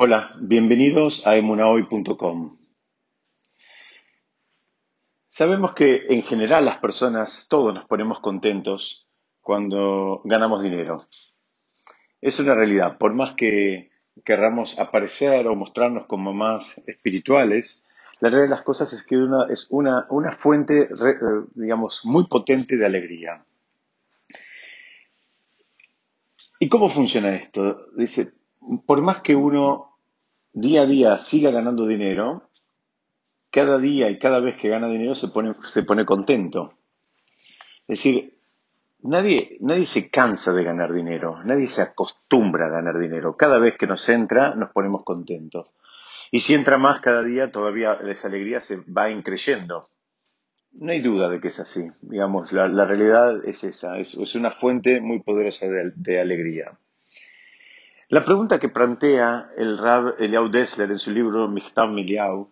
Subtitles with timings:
[0.00, 2.56] Hola, bienvenidos a emunahoy.com.
[5.28, 9.08] Sabemos que en general las personas, todos nos ponemos contentos
[9.40, 11.08] cuando ganamos dinero.
[12.20, 13.90] Es una realidad, por más que
[14.24, 17.84] querramos aparecer o mostrarnos como más espirituales,
[18.20, 22.28] la realidad de las cosas es que una, es una, una fuente, eh, digamos, muy
[22.28, 23.44] potente de alegría.
[26.60, 27.88] ¿Y cómo funciona esto?
[27.96, 28.32] Dice,
[28.86, 29.87] por más que uno
[30.52, 32.50] día a día siga ganando dinero,
[33.50, 36.74] cada día y cada vez que gana dinero se pone, se pone contento.
[37.82, 38.38] Es decir,
[39.00, 43.36] nadie, nadie se cansa de ganar dinero, nadie se acostumbra a ganar dinero.
[43.36, 45.70] Cada vez que nos entra nos ponemos contentos.
[46.30, 49.88] Y si entra más cada día, todavía esa alegría se va increyendo.
[50.72, 51.90] No hay duda de que es así.
[52.02, 56.78] Digamos, la, realidad es esa, es, una fuente muy poderosa de alegría.
[58.10, 62.48] La pregunta que plantea el Rab Eliau Dessler en su libro Michtav Miliau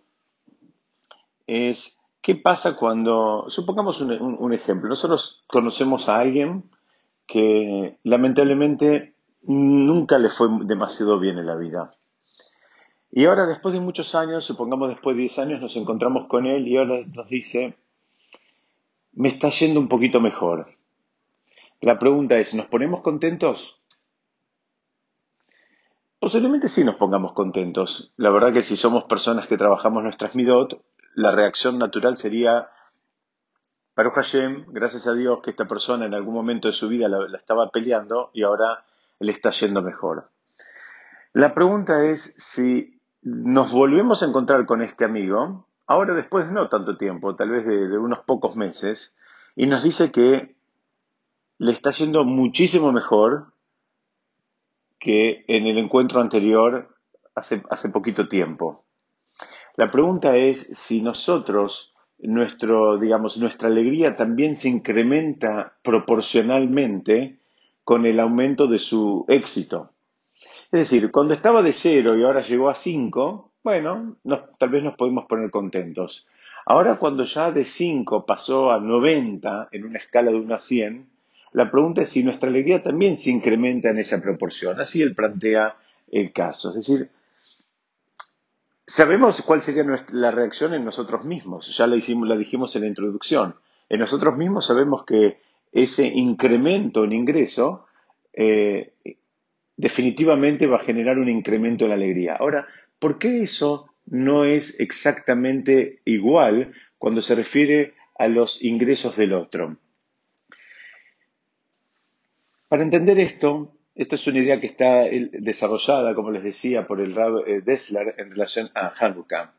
[1.47, 6.69] es, ¿qué pasa cuando, supongamos un, ejemplo, nosotros conocemos a alguien
[7.25, 11.95] que lamentablemente nunca le fue demasiado bien en la vida.
[13.11, 16.67] Y ahora, después de muchos años, supongamos después de 10 años, nos encontramos con él
[16.67, 17.75] y ahora nos dice,
[19.13, 20.75] me está yendo un poquito mejor.
[21.81, 23.81] La pregunta es, ¿nos ponemos contentos?
[26.19, 28.11] Posiblemente sí nos pongamos contentos.
[28.17, 30.81] La verdad que si somos personas que trabajamos nuestras midot,
[31.13, 32.69] la reacción natural sería,
[33.95, 37.37] Baruch Hashem, gracias a Dios que esta persona en algún momento de su vida la,
[37.37, 38.83] estaba peleando y ahora
[39.19, 40.29] le está yendo mejor.
[41.33, 46.67] La pregunta es si nos volvemos a encontrar con este amigo, ahora después de no
[46.67, 49.15] tanto tiempo, tal vez de unos pocos meses,
[49.55, 50.55] y nos dice que
[51.59, 53.53] le está yendo muchísimo mejor
[54.99, 56.95] que en el encuentro anterior
[57.35, 58.85] hace, hace poquito tiempo.
[59.75, 67.39] La pregunta es si nosotros, nuestro, digamos, nuestra alegría también se incrementa proporcionalmente
[67.83, 69.91] con el aumento de su éxito.
[70.71, 74.17] Es decir, cuando estaba de cero y ahora llegó a cinco, bueno,
[74.57, 76.25] tal vez nos podemos poner contentos.
[76.65, 81.09] Ahora cuando ya de cinco pasó a 90 en una escala de 1 a 100,
[81.57, 84.79] la pregunta es si nuestra alegría también se incrementa en esa proporción.
[84.79, 85.75] Así él plantea
[86.11, 86.69] el caso.
[86.69, 87.09] Es decir,
[88.85, 91.75] sabemos cuál sería la reacción en nosotros mismos.
[91.75, 93.55] Ya la, dijimos en la introducción.
[93.89, 95.39] En nosotros mismos sabemos que
[95.71, 97.87] ese incremento en ingreso
[98.33, 98.93] eh,
[99.77, 102.35] definitivamente va a generar un incremento en la alegría.
[102.35, 102.67] Ahora,
[102.99, 109.77] ¿por qué eso no es exactamente igual cuando se refiere a los ingresos del otro?
[112.67, 117.15] Para entender esto, esta es una idea que está desarrollada, como les decía, por el
[117.15, 119.53] Rab eh, Dessler en relación a Hanukkah.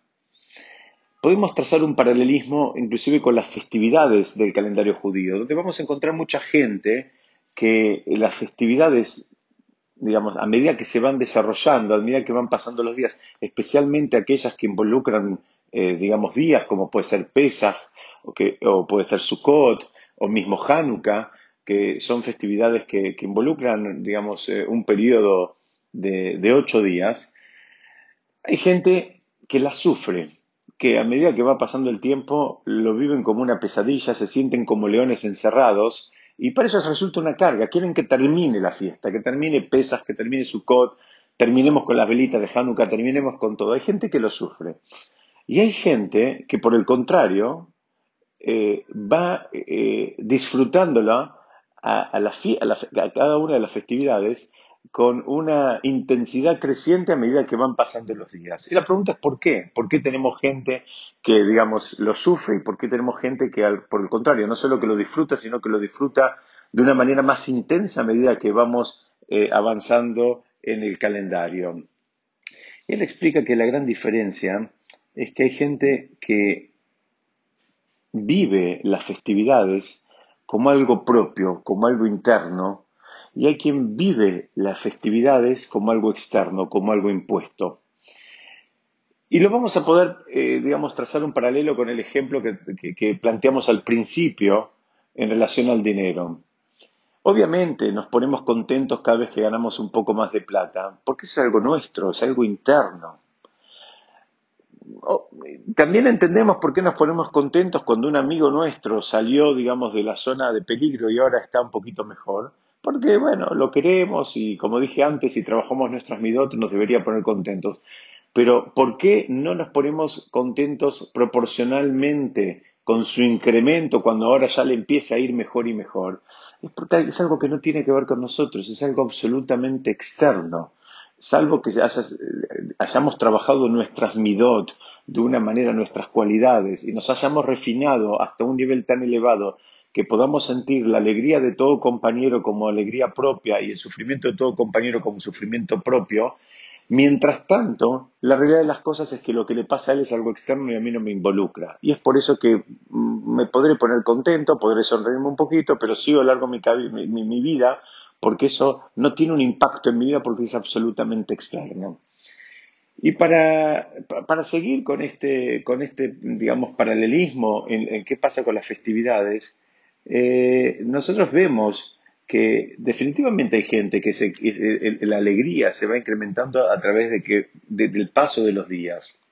[1.22, 6.12] Podemos trazar un paralelismo inclusive con las festividades del calendario judío, donde vamos a encontrar
[6.12, 7.10] mucha gente
[7.54, 9.28] que las festividades,
[9.96, 14.16] digamos, a medida que se van desarrollando, a medida que van pasando los días, especialmente
[14.16, 15.40] aquellas que involucran,
[15.72, 17.76] eh, digamos, días como puede ser Pesach
[18.22, 18.34] o,
[18.66, 21.32] o puede ser Sukkot o mismo Hanukkah,
[21.68, 25.58] que son festividades que, involucran, digamos, eh, un periodo
[25.92, 27.34] de, ocho días,
[28.42, 30.38] hay gente que las sufre,
[30.78, 34.64] que a medida que va pasando el tiempo lo viven como una pesadilla, se sienten
[34.64, 37.68] como leones encerrados y para eso resulta una carga.
[37.68, 40.96] Quieren que termine la fiesta, que termine Pesas, que termine Sukkot,
[41.36, 43.74] terminemos con las velitas de Hanukkah, terminemos con todo.
[43.74, 44.76] Hay gente que lo sufre.
[45.46, 47.68] Y hay gente que, por el contrario,
[48.40, 51.37] eh, va eh, disfrutándola
[51.82, 52.10] a,
[53.14, 54.50] cada una de las festividades
[54.90, 58.70] con una intensidad creciente a medida que van pasando los días.
[58.70, 59.70] Y la pregunta es ¿por qué?
[59.74, 60.84] ¿Por qué tenemos gente
[61.22, 64.80] que, digamos, lo sufre y por qué tenemos gente que, por el contrario, no solo
[64.80, 66.36] que lo disfruta, sino que lo disfruta
[66.72, 71.84] de una manera más intensa a medida que vamos eh, avanzando en el calendario?
[72.88, 74.72] él explica que la gran diferencia
[75.14, 76.72] es que hay gente que
[78.12, 80.02] vive las festividades
[80.48, 82.86] como algo propio, como algo interno,
[83.34, 87.82] y hay quien vive las festividades como algo externo, como algo impuesto.
[89.28, 93.68] Y lo vamos a poder, eh, digamos, trazar un paralelo con el ejemplo que, planteamos
[93.68, 94.70] al principio
[95.14, 96.40] en relación al dinero.
[97.24, 101.36] Obviamente nos ponemos contentos cada vez que ganamos un poco más de plata, porque es
[101.36, 103.18] algo nuestro, es algo interno.
[105.74, 110.16] También entendemos por qué nos ponemos contentos cuando un amigo nuestro salió, digamos, de la
[110.16, 114.80] zona de peligro y ahora está un poquito mejor, porque, bueno, lo queremos y, como
[114.80, 117.80] dije antes, si trabajamos nuestras midot nos debería poner contentos.
[118.32, 124.74] Pero, ¿por qué no nos ponemos contentos proporcionalmente con su incremento cuando ahora ya le
[124.74, 126.22] empieza a ir mejor y mejor?
[126.62, 130.72] Es, porque es algo que no tiene que ver con nosotros, es algo absolutamente externo.
[131.18, 131.70] Salvo que
[132.78, 134.72] hayamos trabajado nuestras midot
[135.06, 139.56] de una manera, nuestras cualidades, y nos hayamos refinado hasta un nivel tan elevado
[139.92, 144.36] que podamos sentir la alegría de todo compañero como alegría propia y el sufrimiento de
[144.36, 146.34] todo compañero como sufrimiento propio,
[146.88, 150.02] mientras tanto, la realidad de las cosas es que lo que le pasa a él
[150.02, 151.78] es algo externo y a mí no me involucra.
[151.80, 155.96] Y es por eso que mm, me podré poner contento, podré sonreírme un poquito, pero
[155.96, 156.60] sigo largo mi,
[156.92, 157.80] mi, mi vida
[158.20, 162.00] porque eso no tiene un impacto en mi vida porque es absolutamente externo.
[163.00, 163.92] Y para,
[164.26, 169.58] para seguir con este, con este, digamos, paralelismo en, en qué pasa con las festividades,
[170.04, 174.12] eh, nosotros vemos que definitivamente hay gente que
[175.00, 179.22] la alegría se va incrementando a través de que, del paso de los días.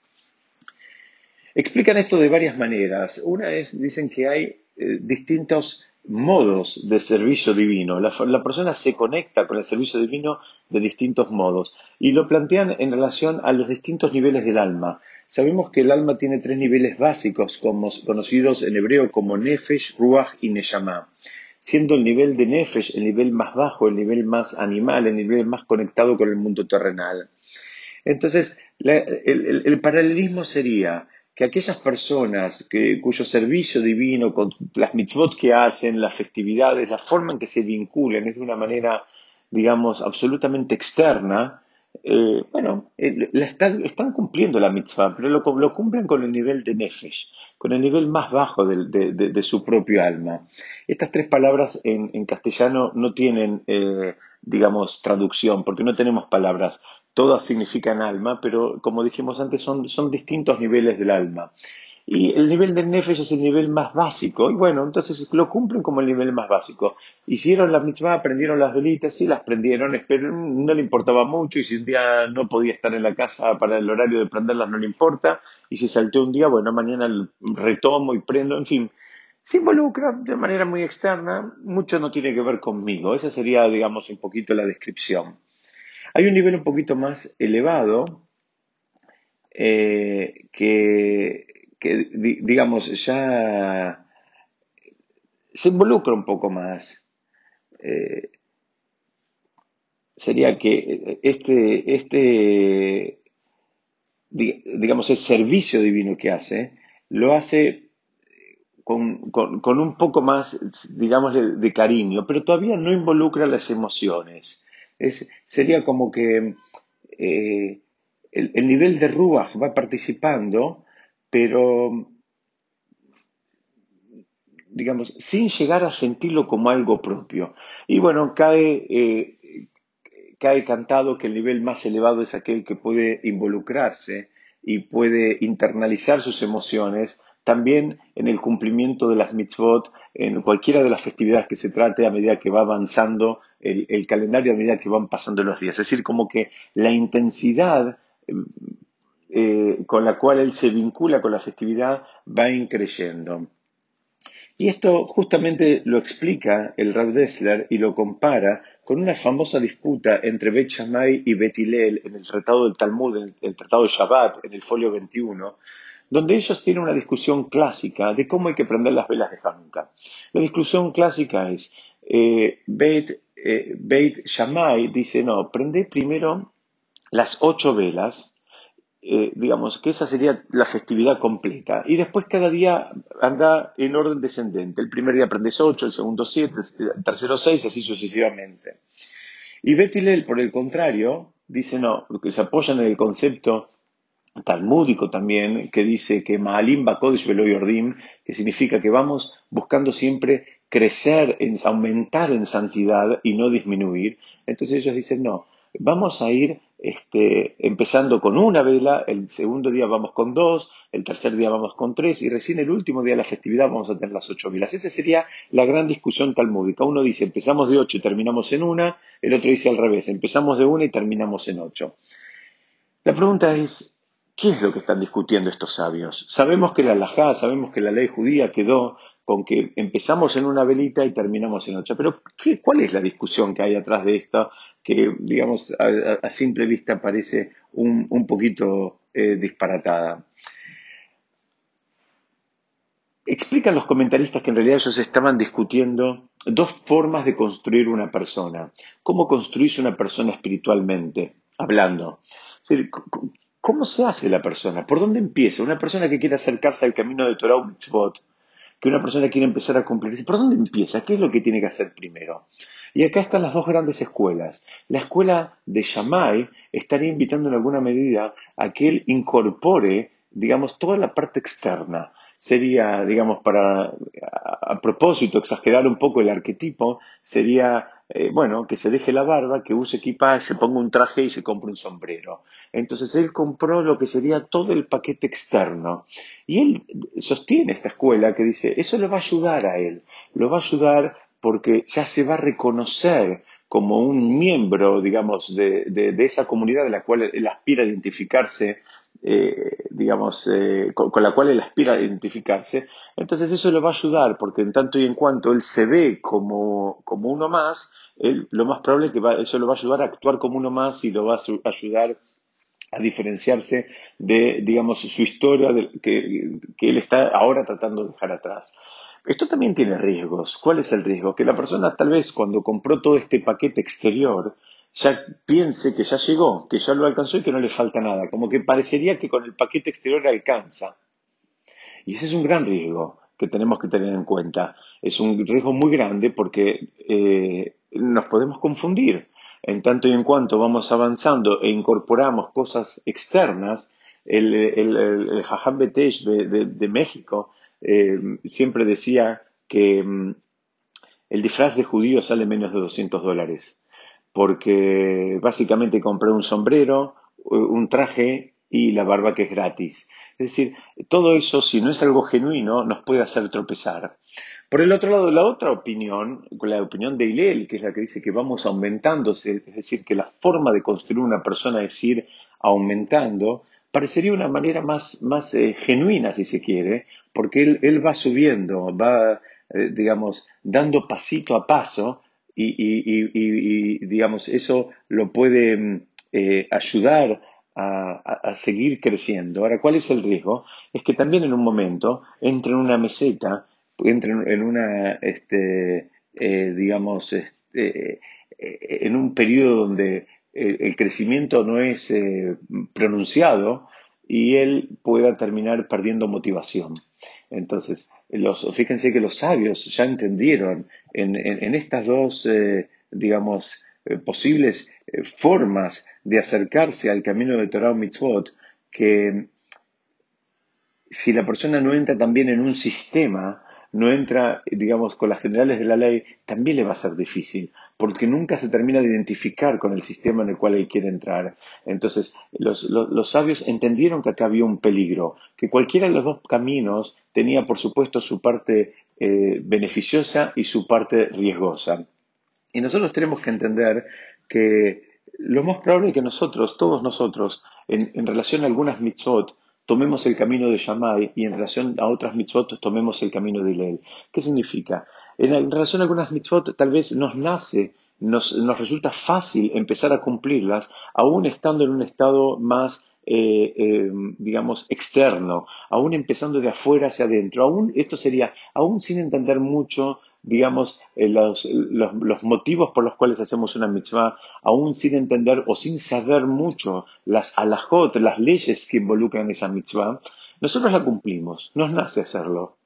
[1.55, 3.21] Explican esto de varias maneras.
[3.25, 4.45] Una es, dicen que hay
[4.77, 8.01] eh, distintos modos de servicio divino.
[8.01, 10.39] La, persona se conecta con el servicio divino
[10.69, 15.01] de distintos modos y lo plantean en relación a los distintos niveles del alma.
[15.27, 20.51] Sabemos que el alma tiene tres niveles básicos, conocidos en hebreo como Nefesh, Ruach y
[20.51, 21.09] Neshama,
[21.61, 25.47] siendo el nivel de Nefesh el nivel más bajo, el nivel más animal, el nivel
[25.47, 27.29] más conectado con el mundo terrenal.
[28.05, 32.67] Entonces, el, paralelismo sería que aquellas personas
[33.03, 37.63] cuyo servicio divino, con las mitzvot que hacen, las festividades, la forma en que se
[37.63, 39.05] vinculan es de una manera,
[39.51, 41.63] digamos, absolutamente externa,
[42.03, 47.29] eh, bueno, eh, están, cumpliendo la mitzvah, pero lo, cumplen con el nivel de nefesh,
[47.59, 50.47] con el nivel más bajo de, su propio alma.
[50.87, 56.81] Estas tres palabras en, castellano no tienen, eh, digamos, traducción, porque no tenemos palabras.
[57.17, 61.51] Todas significan alma, pero como dijimos antes, son, son distintos niveles del alma.
[62.05, 64.51] Y el nivel del Nefesh es el nivel más básico.
[64.51, 66.99] Y bueno, entonces lo cumplen como el nivel más básico.
[67.27, 71.59] Hicieron la mitzvah, aprendieron las velitas, sí las prendieron, pero no le importaba mucho.
[71.59, 74.69] Y si un día no podía estar en la casa para el horario de prenderlas,
[74.69, 75.41] no le importa.
[75.71, 77.09] Y si saltó un día, bueno, mañana
[77.41, 78.91] retomo y prendo, en fin.
[79.41, 83.15] Se involucra de manera muy externa, mucho no tiene que ver conmigo.
[83.15, 85.37] Esa sería, digamos, un poquito la descripción.
[86.17, 88.27] Hay un nivel un poquito más elevado
[89.51, 91.47] eh, que
[91.79, 94.07] digamos, ya
[95.53, 97.07] se involucra un poco más.
[97.79, 98.31] Eh,
[100.17, 103.21] sería que este, este,
[104.31, 106.79] digamos, el servicio divino que hace,
[107.11, 107.91] lo hace
[108.85, 114.66] con, un poco más, digamos, de, cariño, pero todavía no involucra las emociones.
[114.99, 116.55] Es, sería como que
[117.19, 117.81] eh,
[118.33, 120.85] el, nivel de Ruach va participando,
[121.31, 122.11] pero
[124.69, 127.55] digamos, sin llegar a sentirlo como algo propio.
[127.87, 129.69] Y bueno, cae, eh,
[130.39, 134.29] cae cantado que el nivel más elevado es aquel que puede involucrarse
[134.63, 140.91] y puede internalizar sus emociones también en el cumplimiento de las mitzvot, en cualquiera de
[140.91, 144.89] las festividades que se trate a medida que va avanzando el, calendario, a medida que
[144.89, 145.79] van pasando los días.
[145.79, 147.99] Es decir, como que la intensidad
[149.29, 153.47] eh, con la cual él se vincula con la festividad va increyendo.
[154.59, 160.21] Y esto justamente lo explica el Rav Dessler y lo compara con una famosa disputa
[160.23, 163.89] entre Bet Shammai y Bet Hillel en el Tratado del Talmud, en el Tratado de
[163.91, 165.59] Shabbat, en el folio 21,
[166.09, 169.91] donde ellos tienen una discusión clásica de cómo hay que prender las velas de Hanukkah.
[170.33, 171.75] La discusión clásica es,
[172.09, 176.53] eh, Beit, eh, Beit Shammai dice, no, prende primero
[177.11, 178.37] las ocho velas
[179.09, 181.85] eh, digamos, que esa sería la festividad completa.
[181.87, 182.91] Y después cada día
[183.23, 184.83] anda en orden descendente.
[184.83, 188.79] El primer día aprendes ocho, el segundo siete, el tercero seis, así sucesivamente.
[189.63, 193.71] Y Betilel, por el contrario, dice no, que se apoyan en el concepto
[194.45, 201.37] talmúdico también, que dice que Maalim Bakodesh Veloyordim, que significa que vamos buscando siempre crecer,
[201.41, 204.19] en, aumentar en santidad y no disminuir.
[204.47, 205.47] Entonces ellos dicen, no,
[205.79, 211.05] vamos a ir este, empezando con una vela, el segundo día vamos con dos, el
[211.05, 213.99] tercer día vamos con tres y recién el último día de la festividad vamos a
[213.99, 214.75] tener las ocho velas.
[214.75, 216.85] Esa sería la gran discusión talmúdica.
[216.85, 220.59] Uno dice empezamos de ocho y terminamos en una, el otro dice al revés, empezamos
[220.59, 221.97] de una y terminamos en ocho.
[223.05, 223.99] La pregunta es,
[224.35, 226.27] ¿qué es lo que están discutiendo estos sabios?
[226.29, 230.63] Sabemos que la halajá, sabemos que la ley judía quedó con que empezamos en una
[230.63, 231.97] velita y terminamos en otra.
[231.97, 234.51] Pero, ¿qué, ¿cuál es la discusión que hay atrás de esto
[234.85, 240.25] que, digamos, a, simple vista parece un, poquito eh, disparatada?
[243.27, 248.71] Explican los comentaristas que en realidad ellos estaban discutiendo dos formas de construir una persona.
[249.03, 252.21] ¿Cómo construirse una persona espiritualmente, hablando?
[253.61, 254.87] ¿Cómo se hace la persona?
[254.87, 255.65] ¿Por dónde empieza?
[255.65, 258.23] Una persona que quiere acercarse al camino de Torah Mitzvot,
[258.81, 260.25] que una persona quiere empezar a cumplir.
[260.25, 261.05] ¿Por dónde empieza?
[261.05, 262.47] ¿Qué es lo que tiene que hacer primero?
[262.95, 264.65] Y acá están las dos grandes escuelas.
[264.89, 270.97] La escuela de Shammai estaría invitando en alguna medida a que él incorpore, digamos, toda
[270.97, 273.93] la parte externa, sería, digamos, para,
[274.63, 279.63] a, propósito, exagerar un poco el arquetipo, sería, eh, bueno, que se deje la barba,
[279.63, 282.43] que use equipaje, se ponga un traje y se compre un sombrero.
[282.73, 286.05] Entonces él compró lo que sería todo el paquete externo.
[286.47, 286.83] Y él
[287.19, 290.03] sostiene esta escuela que dice, eso lo va a ayudar a él,
[290.35, 295.85] lo va a ayudar porque ya se va a reconocer como un miembro, digamos, de,
[295.87, 298.83] de, esa comunidad de la cual él aspira a identificarse
[299.23, 303.93] eh, digamos, eh, con, la cual él aspira a identificarse, entonces eso le va a
[303.93, 308.49] ayudar, porque en tanto y en cuanto él se ve como, como uno más, él,
[308.51, 311.05] lo más probable es que eso lo va a ayudar a actuar como uno más
[311.05, 312.17] y lo va a ayudar
[312.93, 315.69] a diferenciarse de, digamos, su historia
[316.03, 318.79] que, que él está ahora tratando de dejar atrás.
[319.27, 320.57] Esto también tiene riesgos.
[320.57, 321.35] ¿Cuál es el riesgo?
[321.35, 324.55] Que la persona tal vez cuando compró todo este paquete exterior,
[324.97, 328.31] ya piense que ya llegó, que ya lo alcanzó y que no le falta nada,
[328.31, 330.97] como que parecería que con el paquete exterior alcanza.
[332.07, 334.75] Y ese es un gran riesgo que tenemos que tener en cuenta.
[335.03, 339.29] Es un riesgo muy grande porque eh, nos podemos confundir.
[339.63, 343.93] En tanto y en cuanto vamos avanzando e incorporamos cosas externas,
[344.25, 345.45] el, el, el,
[345.77, 347.51] Betesh de, México
[347.83, 350.35] eh, siempre decía que mm,
[351.31, 353.81] el disfraz de judío sale menos de 200 dólares
[354.37, 360.11] porque básicamente compré un sombrero, un traje y la barba que es gratis.
[360.33, 360.75] Es decir,
[361.09, 364.19] todo eso, si no es algo genuino, nos puede hacer tropezar.
[364.69, 368.03] Por el otro lado, la otra opinión, la opinión de Hillel, que es la que
[368.03, 372.27] dice que vamos aumentando, es decir, que la forma de construir una persona es ir
[372.61, 378.13] aumentando, parecería una manera más, más eh, genuina, si se quiere, porque él, él va
[378.13, 379.41] subiendo, va,
[379.71, 382.21] eh, digamos, dando pasito a paso
[382.57, 386.01] y, digamos, eso lo puede mm,
[386.33, 387.43] eh, ayudar
[387.75, 389.61] a, seguir creciendo.
[389.61, 390.65] Ahora, ¿cuál es el riesgo?
[390.95, 393.67] Es que también en un momento entre en una meseta,
[393.99, 396.09] entre en una, este,
[396.41, 398.21] eh, digamos, este,
[398.59, 402.11] eh, en un periodo donde el crecimiento no es
[402.95, 403.89] pronunciado
[404.27, 406.95] y él pueda terminar perdiendo motivación.
[407.51, 414.95] Entonces, los, fíjense que los sabios ya entendieron en, estas dos, eh, digamos, eh, posibles
[415.07, 418.53] eh, formas de acercarse al camino de Torah o Mitzvot,
[418.91, 419.47] que
[421.11, 423.65] si la persona no entra también en un sistema,
[423.97, 427.73] no entra, digamos, con las generales de la ley, también le va a ser difícil,
[427.97, 431.57] porque nunca se termina de identificar con el sistema en el cual él quiere entrar.
[431.87, 437.17] Entonces, los, sabios entendieron que acá había un peligro, que cualquiera de los dos caminos
[437.33, 442.07] tenía, por supuesto, su parte eh, beneficiosa y su parte riesgosa.
[442.73, 444.05] Y nosotros tenemos que entender
[444.49, 449.57] que lo más probable es que nosotros, todos nosotros, en, en relación a algunas mitzvot,
[449.87, 453.73] tomemos el camino de Shammai y en relación a otras mitzvot tomemos el camino de
[453.73, 454.01] Hillel.
[454.33, 455.07] ¿Qué significa?
[455.39, 460.21] En, relación a algunas mitzvot tal vez nos nace, nos, nos, resulta fácil empezar a
[460.21, 467.09] cumplirlas, aún estando en un estado más, eh, eh, digamos, externo, aún empezando de afuera
[467.09, 471.67] hacia adentro, aún, esto sería, aún sin entender mucho digamos, eh, los,
[472.43, 477.59] motivos por los cuales hacemos una mitzvah, aún sin entender o sin saber mucho las
[477.59, 480.21] alajot, las leyes que involucran esa mitzvah,
[480.61, 482.77] nosotros la cumplimos, nos nace hacerlo.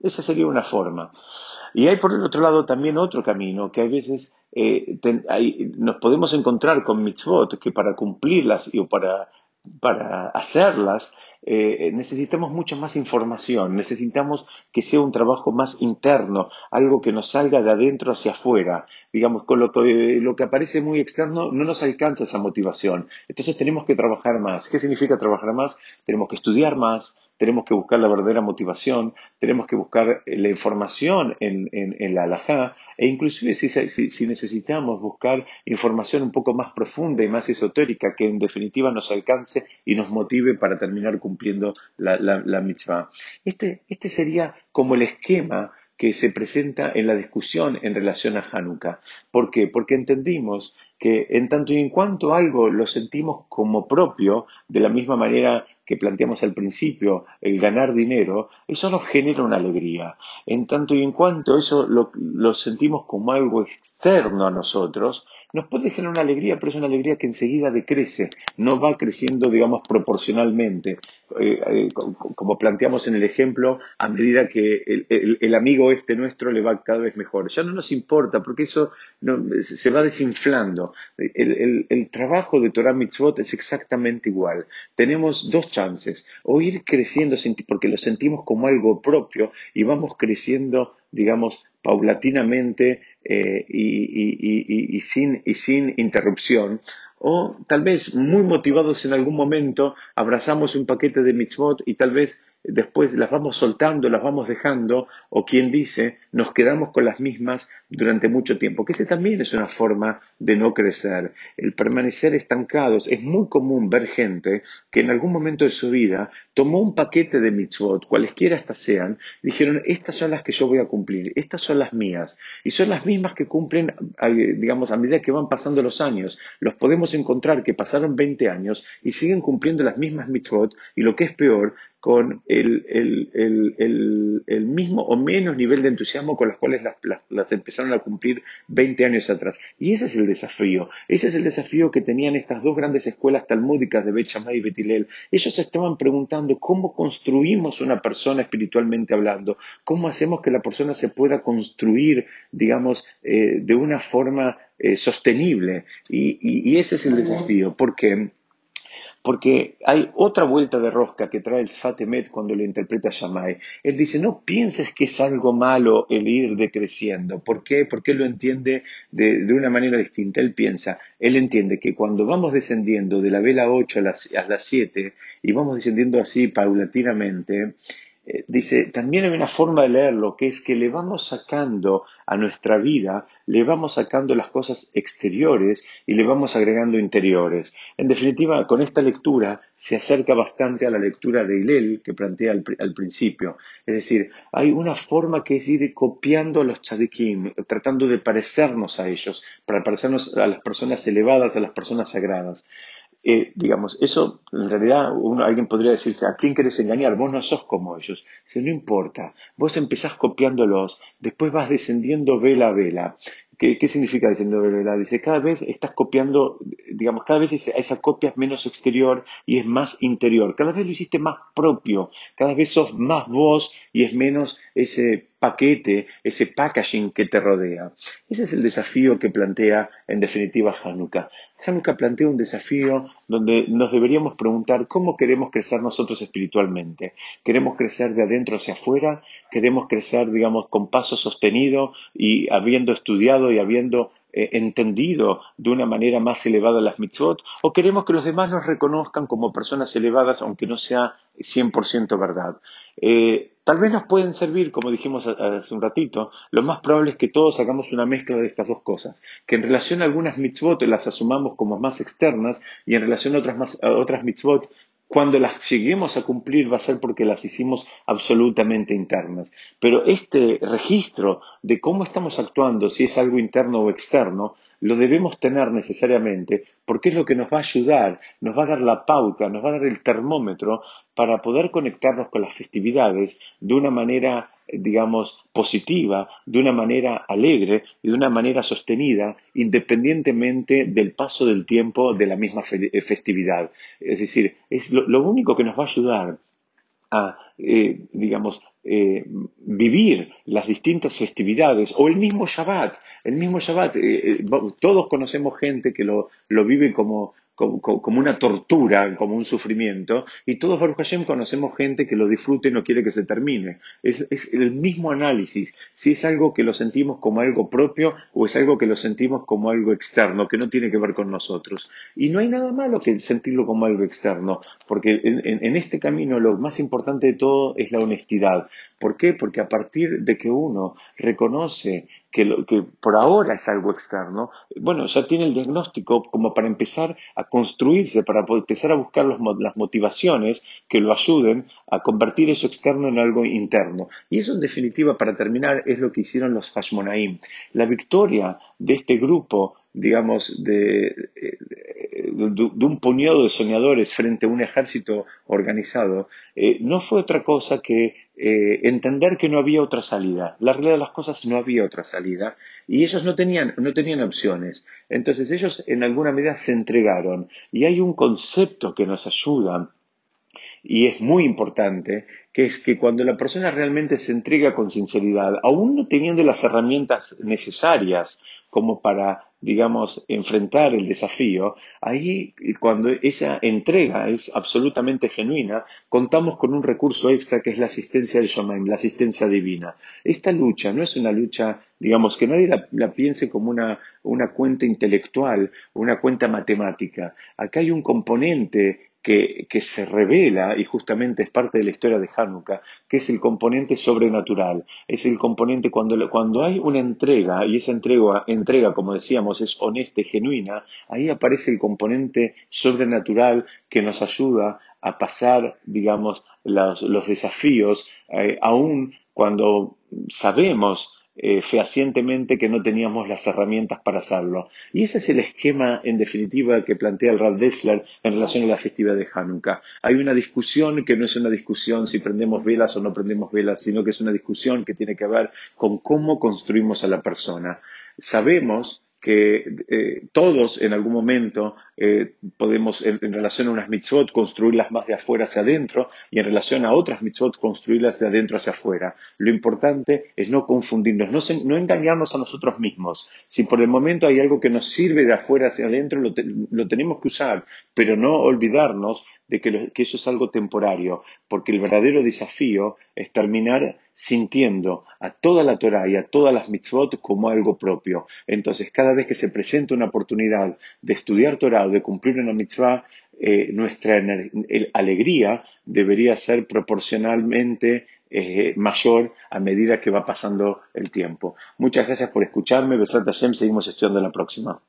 [0.00, 1.10] Esa sería una forma.
[1.74, 4.98] Y hay por el otro lado también otro camino, que a veces eh,
[5.76, 9.28] nos podemos encontrar con mitzvot que para cumplirlas y, para,
[9.80, 17.00] para hacerlas eh, necesitamos mucha más información, necesitamos que sea un trabajo más interno, algo
[17.00, 18.86] que nos salga de adentro hacia afuera.
[19.12, 19.72] Digamos, con lo
[20.36, 23.08] que aparece muy externo no nos alcanza esa motivación.
[23.28, 24.68] Entonces tenemos que trabajar más.
[24.68, 25.80] ¿Qué significa trabajar más?
[26.04, 30.48] Tenemos que estudiar más, tenemos que buscar la verdadera motivación, tenemos que buscar eh, la
[30.48, 31.68] información en,
[32.14, 38.14] la alajá e inclusive si, necesitamos buscar información un poco más profunda y más esotérica
[38.16, 43.10] que en definitiva nos alcance y nos motive para terminar cumpliendo la, la, mitzvah.
[43.44, 48.48] Este, este sería como el esquema que se presenta en la discusión en relación a
[48.52, 49.00] Hanukkah.
[49.32, 49.66] ¿Por qué?
[49.66, 54.88] Porque entendimos que en tanto y en cuanto algo lo sentimos como propio, de la
[54.88, 60.18] misma manera que planteamos al principio, el ganar dinero, eso nos genera una alegría.
[60.44, 65.66] En tanto y en cuanto eso lo, lo sentimos como algo externo a nosotros, nos
[65.68, 69.82] puede generar una alegría, pero es una alegría que enseguida decrece, no va creciendo, digamos,
[69.88, 70.98] proporcionalmente.
[71.40, 76.62] Eh, eh, como planteamos en el ejemplo, a medida que el, amigo este nuestro le
[76.62, 77.50] va cada vez mejor.
[77.50, 78.92] Ya no nos importa, porque eso
[79.60, 80.92] se va desinflando.
[81.16, 84.66] El, trabajo de Torah Mitzvot es exactamente igual.
[84.94, 87.36] Tenemos dos chances, o ir creciendo
[87.66, 95.54] porque lo sentimos como algo propio y vamos creciendo digamos, paulatinamente eh, y, sin, y
[95.54, 96.80] sin interrupción,
[97.18, 102.12] o tal vez muy motivados en algún momento abrazamos un paquete de mitzvot y tal
[102.12, 107.18] vez después las vamos soltando, las vamos dejando, o quien dice, nos quedamos con las
[107.18, 112.34] mismas durante mucho tiempo, que ese también es una forma de no crecer, el permanecer
[112.34, 113.08] estancados.
[113.08, 117.40] Es muy común ver gente que en algún momento de su vida tomó un paquete
[117.40, 121.62] de mitzvot, cualesquiera estas sean, dijeron, estas son las que yo voy a cumplir, estas
[121.62, 123.94] son las mías, y son las mismas que cumplen,
[124.56, 126.38] digamos, a medida que van pasando los años.
[126.60, 131.16] Los podemos encontrar que pasaron 20 años y siguen cumpliendo las mismas mitzvot, y lo
[131.16, 132.84] que es peor, con el,
[134.66, 136.82] mismo o menos nivel de entusiasmo con los cuales
[137.28, 139.60] las, empezaron a cumplir 20 años atrás.
[139.78, 140.88] Y ese es el desafío.
[141.08, 145.08] Ese es el desafío que tenían estas dos grandes escuelas talmúdicas de Bet y Betilel.
[145.30, 151.08] Ellos estaban preguntando cómo construimos una persona espiritualmente hablando, cómo hacemos que la persona se
[151.08, 155.84] pueda construir, digamos, eh, de una forma eh, sostenible.
[156.08, 158.30] Y, y, ese es el desafío, porque
[159.28, 163.58] porque hay otra vuelta de rosca que trae el Sfatemet cuando lo interpreta Shammai.
[163.82, 167.38] Él dice, no pienses que es algo malo el ir decreciendo.
[167.38, 167.84] ¿Por qué?
[167.84, 170.40] Porque él lo entiende de, una manera distinta.
[170.40, 174.48] Él piensa, él entiende que cuando vamos descendiendo de la vela 8 a las, a
[174.48, 177.74] las 7 y vamos descendiendo así paulatinamente,
[178.30, 182.36] eh, dice, también hay una forma de leerlo, que es que le vamos sacando a
[182.36, 187.74] nuestra vida, le vamos sacando las cosas exteriores y le vamos agregando interiores.
[187.96, 192.52] En definitiva, con esta lectura se acerca bastante a la lectura de Hillel que plantea
[192.52, 193.56] al, principio.
[193.86, 199.00] Es decir, hay una forma que es ir copiando a los tzadikim, tratando de parecernos
[199.00, 202.66] a ellos, para parecernos a las personas elevadas, a las personas sagradas.
[203.30, 205.12] Eh, digamos, eso en realidad
[205.44, 207.14] alguien podría decirse, ¿a quién querés engañar?
[207.14, 208.24] Vos no sos como ellos.
[208.46, 213.18] Si no importa, vos empezás copiándolos, después vas descendiendo vela a vela.
[213.58, 214.96] ¿Qué, significa descendiendo vela a vela?
[214.96, 216.58] Dice, cada vez estás copiando,
[216.90, 220.56] digamos, cada vez esa, copia es menos exterior y es más interior.
[220.56, 225.28] Cada vez lo hiciste más propio, cada vez sos más vos y es menos ese
[225.38, 227.92] paquete, ese packaging que te rodea.
[228.28, 231.30] Ese es el desafío que plantea en definitiva Hanukkah.
[231.64, 237.14] Hanukkah plantea un desafío donde nos deberíamos preguntar cómo queremos crecer nosotros espiritualmente.
[237.44, 239.22] ¿Queremos crecer de adentro hacia afuera?
[239.50, 245.86] ¿Queremos crecer, digamos, con paso sostenido y habiendo estudiado y habiendo eh, entendido de una
[245.86, 247.42] manera más elevada las mitzvot?
[247.62, 252.56] ¿O queremos que los demás nos reconozcan como personas elevadas aunque no sea 100% verdad?
[253.00, 257.16] Eh, tal vez nos pueden servir, como dijimos hace un ratito, lo más probable es
[257.16, 260.82] que todos hagamos una mezcla de estas dos cosas, que en relación a algunas mitzvot
[260.82, 264.68] las asumamos como más externas y en relación a otras, a otras mitzvot
[265.08, 269.50] cuando las lleguemos a cumplir va a ser porque las hicimos absolutamente internas.
[269.80, 275.40] Pero este registro de cómo estamos actuando, si es algo interno o externo, lo debemos
[275.40, 279.04] tener necesariamente porque es lo que nos va a ayudar, nos va a dar la
[279.04, 280.82] pauta, nos va a dar el termómetro
[281.14, 287.84] para poder conectarnos con las festividades de una manera, digamos, positiva, de una manera alegre
[288.02, 293.70] y de una manera sostenida, independientemente del paso del tiempo de la misma eh, festividad.
[294.00, 296.38] Es decir, es lo, único que nos va a ayudar
[297.10, 299.24] a, eh, digamos, eh,
[299.58, 302.96] vivir las distintas festividades o el mismo Shabbat.
[303.24, 303.96] El mismo Shabbat,
[304.80, 310.56] todos conocemos gente que lo, lo vive como, como, una tortura, como un sufrimiento, y
[310.56, 313.78] todos, Baruch Hashem, conocemos gente que lo disfrute y no quiere que se termine.
[314.02, 318.54] Es, el mismo análisis, si es algo que lo sentimos como algo propio o es
[318.54, 321.90] algo que lo sentimos como algo externo, que no tiene que ver con nosotros.
[322.14, 326.56] Y no hay nada malo que sentirlo como algo externo, porque en este camino lo
[326.58, 328.68] más importante de todo es la honestidad.
[329.00, 329.32] ¿Por qué?
[329.32, 334.50] Porque a partir de que uno reconoce que, lo, que por ahora es algo externo,
[334.76, 339.76] bueno, ya tiene el diagnóstico como para empezar a construirse, para empezar a buscar las
[339.76, 344.08] motivaciones que lo ayuden a convertir eso externo en algo interno.
[344.28, 347.38] Y eso, en definitiva, para terminar, es lo que hicieron los Hashmonaim.
[347.72, 354.60] La victoria de este grupo digamos, de, de, un puñado de soñadores frente a un
[354.60, 360.56] ejército organizado, eh, no fue otra cosa que eh, entender que no había otra salida.
[360.60, 364.22] La realidad de las cosas no había otra salida y ellos no tenían, no tenían
[364.22, 364.86] opciones.
[365.08, 369.90] Entonces ellos en alguna medida se entregaron y hay un concepto que nos ayuda
[370.82, 375.54] y es muy importante, que es que cuando la persona realmente se entrega con sinceridad,
[375.62, 383.58] aún no teniendo las herramientas necesarias como para, digamos, enfrentar el desafío, ahí cuando esa
[383.62, 388.86] entrega es absolutamente genuina, contamos con un recurso extra que es la asistencia del Shomaim,
[388.86, 389.96] la asistencia divina.
[390.22, 394.84] Esta lucha no es una lucha, digamos, que nadie la, piense como una, una cuenta
[394.84, 397.34] intelectual, una cuenta matemática.
[397.56, 399.07] Acá hay un componente
[399.68, 403.40] que, se revela, y justamente es parte de la historia de Hanukkah, que es el
[403.40, 404.86] componente sobrenatural.
[405.06, 409.76] Es el componente cuando, cuando hay una entrega, y esa entrega, entrega, como decíamos, es
[409.80, 417.26] honesta y genuina, ahí aparece el componente sobrenatural que nos ayuda a pasar, digamos, los,
[417.26, 419.98] desafíos, eh, aún cuando
[420.30, 424.70] sabemos eh, fehacientemente que no teníamos las herramientas para hacerlo.
[424.92, 428.66] Y ese es el esquema, en definitiva, que plantea el Rav Dessler en relación a
[428.66, 429.80] la festividad de Hanukkah.
[430.02, 433.80] Hay una discusión que no es una discusión si prendemos velas o no prendemos velas,
[433.80, 437.80] sino que es una discusión que tiene que ver con cómo construimos a la persona.
[438.18, 444.90] Sabemos que eh, todos en algún momento eh, podemos, en, relación a unas mitzvot, construirlas
[444.90, 448.72] más de afuera hacia adentro y en relación a otras mitzvot, construirlas de adentro hacia
[448.72, 449.16] afuera.
[449.36, 453.28] Lo importante es no confundirnos, no, engañarnos a nosotros mismos.
[453.46, 457.20] Si por el momento hay algo que nos sirve de afuera hacia adentro, lo tenemos
[457.20, 462.96] que usar, pero no olvidarnos de que, eso es algo temporario, porque el verdadero desafío
[463.16, 468.26] es terminar sintiendo a toda la Torah y a todas las mitzvot como algo propio.
[468.48, 472.52] Entonces, cada vez que se presenta una oportunidad de estudiar Torah o de cumplir una
[472.52, 473.04] mitzvah,
[473.38, 474.20] eh, nuestra
[474.92, 481.54] alegría debería ser proporcionalmente eh, mayor a medida que va pasando el tiempo.
[481.78, 482.96] Muchas gracias por escucharme.
[482.96, 484.82] Besat Hashem, seguimos estudiando la próxima.